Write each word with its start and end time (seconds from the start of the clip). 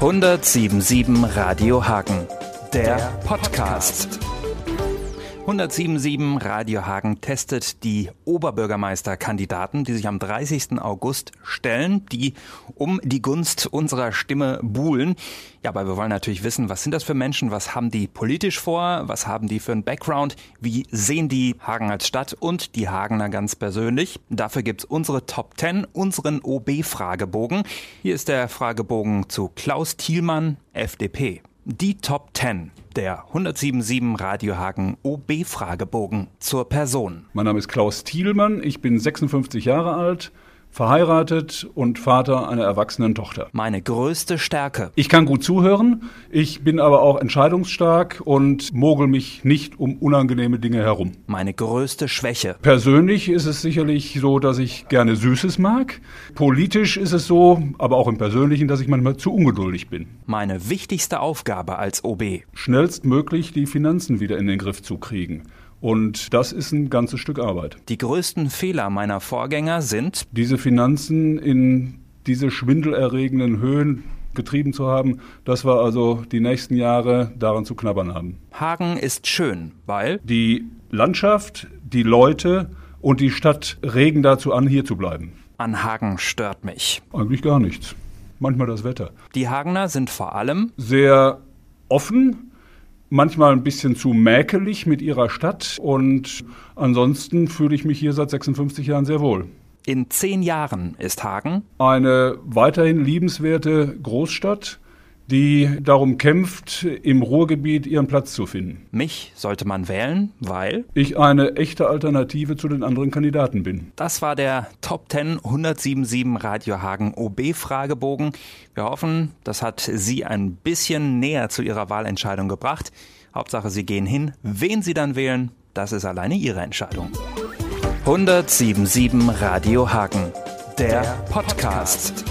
1077 0.00 1.24
Radio 1.36 1.86
Hagen, 1.88 2.28
der 2.74 2.98
Podcast. 3.24 4.18
1077 5.48 6.44
Radio 6.44 6.86
Hagen 6.86 7.20
testet 7.20 7.84
die 7.84 8.10
Oberbürgermeisterkandidaten, 8.24 9.84
die 9.84 9.92
sich 9.92 10.08
am 10.08 10.18
30. 10.18 10.80
August 10.80 11.30
stellen, 11.44 12.04
die 12.06 12.34
um 12.74 13.00
die 13.04 13.22
Gunst 13.22 13.68
unserer 13.68 14.10
Stimme 14.10 14.58
buhlen. 14.64 15.14
Ja, 15.62 15.70
aber 15.70 15.86
wir 15.86 15.96
wollen 15.96 16.10
natürlich 16.10 16.42
wissen, 16.42 16.68
was 16.68 16.82
sind 16.82 16.90
das 16.90 17.04
für 17.04 17.14
Menschen, 17.14 17.52
was 17.52 17.76
haben 17.76 17.92
die 17.92 18.08
politisch 18.08 18.58
vor, 18.58 19.04
was 19.06 19.28
haben 19.28 19.46
die 19.46 19.60
für 19.60 19.70
einen 19.70 19.84
Background, 19.84 20.34
wie 20.60 20.84
sehen 20.90 21.28
die 21.28 21.54
Hagen 21.60 21.92
als 21.92 22.08
Stadt 22.08 22.34
und 22.34 22.74
die 22.74 22.88
Hagener 22.88 23.28
ganz 23.28 23.54
persönlich. 23.54 24.18
Dafür 24.28 24.64
gibt's 24.64 24.84
unsere 24.84 25.26
Top 25.26 25.56
10, 25.58 25.84
unseren 25.92 26.40
OB-Fragebogen. 26.42 27.62
Hier 28.02 28.16
ist 28.16 28.26
der 28.26 28.48
Fragebogen 28.48 29.28
zu 29.28 29.52
Klaus 29.54 29.96
Thielmann, 29.96 30.56
FDP. 30.72 31.40
Die 31.68 31.98
Top 31.98 32.28
10 32.34 32.70
der 32.94 33.24
1077 33.24 34.20
Radiohagen 34.20 34.98
OB-Fragebogen 35.02 36.28
zur 36.38 36.68
Person. 36.68 37.26
Mein 37.32 37.46
Name 37.46 37.58
ist 37.58 37.66
Klaus 37.66 38.04
Thielmann, 38.04 38.62
ich 38.62 38.80
bin 38.80 39.00
56 39.00 39.64
Jahre 39.64 39.94
alt, 39.94 40.30
verheiratet 40.76 41.66
und 41.74 41.98
Vater 41.98 42.50
einer 42.50 42.64
erwachsenen 42.64 43.14
Tochter. 43.14 43.48
Meine 43.52 43.80
größte 43.80 44.36
Stärke. 44.36 44.90
Ich 44.94 45.08
kann 45.08 45.24
gut 45.24 45.42
zuhören, 45.42 46.02
ich 46.30 46.64
bin 46.64 46.80
aber 46.80 47.00
auch 47.00 47.18
entscheidungsstark 47.18 48.20
und 48.22 48.74
mogel 48.74 49.06
mich 49.06 49.42
nicht 49.42 49.80
um 49.80 49.96
unangenehme 49.96 50.58
Dinge 50.58 50.82
herum. 50.82 51.12
Meine 51.26 51.54
größte 51.54 52.08
Schwäche. 52.08 52.56
Persönlich 52.60 53.30
ist 53.30 53.46
es 53.46 53.62
sicherlich 53.62 54.18
so, 54.20 54.38
dass 54.38 54.58
ich 54.58 54.86
gerne 54.88 55.16
Süßes 55.16 55.56
mag. 55.56 55.98
Politisch 56.34 56.98
ist 56.98 57.12
es 57.12 57.26
so, 57.26 57.62
aber 57.78 57.96
auch 57.96 58.08
im 58.08 58.18
Persönlichen, 58.18 58.68
dass 58.68 58.82
ich 58.82 58.88
manchmal 58.88 59.16
zu 59.16 59.32
ungeduldig 59.32 59.88
bin. 59.88 60.06
Meine 60.26 60.68
wichtigste 60.68 61.20
Aufgabe 61.20 61.78
als 61.78 62.04
OB. 62.04 62.42
Schnellstmöglich 62.52 63.54
die 63.54 63.64
Finanzen 63.64 64.20
wieder 64.20 64.36
in 64.36 64.46
den 64.46 64.58
Griff 64.58 64.82
zu 64.82 64.98
kriegen. 64.98 65.44
Und 65.80 66.32
das 66.32 66.52
ist 66.52 66.72
ein 66.72 66.90
ganzes 66.90 67.20
Stück 67.20 67.38
Arbeit. 67.38 67.76
Die 67.88 67.98
größten 67.98 68.50
Fehler 68.50 68.90
meiner 68.90 69.20
Vorgänger 69.20 69.82
sind, 69.82 70.26
Diese 70.32 70.58
Finanzen 70.58 71.38
in 71.38 71.98
diese 72.26 72.50
schwindelerregenden 72.50 73.60
Höhen 73.60 74.04
getrieben 74.34 74.72
zu 74.72 74.86
haben, 74.86 75.20
dass 75.44 75.64
wir 75.64 75.80
also 75.80 76.22
die 76.30 76.40
nächsten 76.40 76.76
Jahre 76.76 77.32
daran 77.38 77.64
zu 77.64 77.74
knabbern 77.74 78.14
haben. 78.14 78.38
Hagen 78.52 78.96
ist 78.96 79.26
schön, 79.26 79.72
weil 79.86 80.20
Die 80.24 80.64
Landschaft, 80.90 81.66
die 81.84 82.02
Leute 82.02 82.70
und 83.00 83.20
die 83.20 83.30
Stadt 83.30 83.78
regen 83.82 84.22
dazu 84.22 84.52
an, 84.52 84.66
hier 84.66 84.84
zu 84.84 84.96
bleiben. 84.96 85.32
an 85.58 85.82
Hagen 85.82 86.18
stört 86.18 86.64
mich. 86.64 87.02
Eigentlich 87.12 87.42
gar 87.42 87.58
nichts. 87.60 87.94
Manchmal 88.40 88.66
das 88.66 88.84
Wetter. 88.84 89.10
Die 89.34 89.48
Hagener 89.48 89.88
sind 89.88 90.10
vor 90.10 90.34
allem 90.34 90.72
Sehr 90.76 91.38
offen, 91.88 92.50
manchmal 93.08 93.52
ein 93.52 93.62
bisschen 93.62 93.96
zu 93.96 94.08
mäkelig 94.08 94.86
mit 94.86 95.02
ihrer 95.02 95.30
Stadt 95.30 95.78
und 95.80 96.44
ansonsten 96.74 97.48
fühle 97.48 97.74
ich 97.74 97.84
mich 97.84 97.98
hier 97.98 98.12
seit 98.12 98.30
56 98.30 98.86
Jahren 98.86 99.04
sehr 99.04 99.20
wohl. 99.20 99.46
in 99.86 100.10
zehn 100.10 100.42
Jahren 100.42 100.96
ist 100.98 101.22
Hagen 101.22 101.62
Eine 101.78 102.38
weiterhin 102.44 103.04
liebenswerte 103.04 103.96
Großstadt, 104.02 104.80
die 105.28 105.68
darum 105.80 106.18
kämpft, 106.18 106.84
im 107.02 107.22
Ruhrgebiet 107.22 107.86
ihren 107.86 108.06
Platz 108.06 108.32
zu 108.32 108.46
finden. 108.46 108.86
Mich 108.92 109.32
sollte 109.34 109.66
man 109.66 109.88
wählen, 109.88 110.32
weil 110.40 110.84
Ich 110.94 111.18
eine 111.18 111.56
echte 111.56 111.88
Alternative 111.88 112.56
zu 112.56 112.68
den 112.68 112.82
anderen 112.82 113.10
Kandidaten 113.10 113.62
bin. 113.62 113.92
das 113.96 114.22
war 114.22 114.36
der 114.36 114.68
Top 114.80 115.10
10 115.10 115.38
1077 115.44 116.42
Radio 116.44 116.80
Hagen 116.82 117.14
OB 117.14 117.54
Fragebogen. 117.54 118.32
Wir 118.74 118.84
hoffen, 118.84 119.32
das 119.44 119.62
hat 119.62 119.80
Sie 119.80 120.24
ein 120.24 120.52
bisschen 120.52 121.18
näher 121.18 121.48
zu 121.48 121.62
Ihrer 121.62 121.90
Wahlentscheidung 121.90 122.48
gebracht. 122.48 122.92
Hauptsache, 123.34 123.70
Sie 123.70 123.84
gehen 123.84 124.06
hin. 124.06 124.32
Wen 124.42 124.82
Sie 124.82 124.94
dann 124.94 125.16
wählen, 125.16 125.50
das 125.74 125.92
ist 125.92 126.04
alleine 126.04 126.36
Ihre 126.36 126.60
Entscheidung. 126.60 127.10
1077 128.06 129.40
Radio 129.42 129.92
Hagen, 129.92 130.32
der 130.78 131.02
Podcast. 131.30 132.24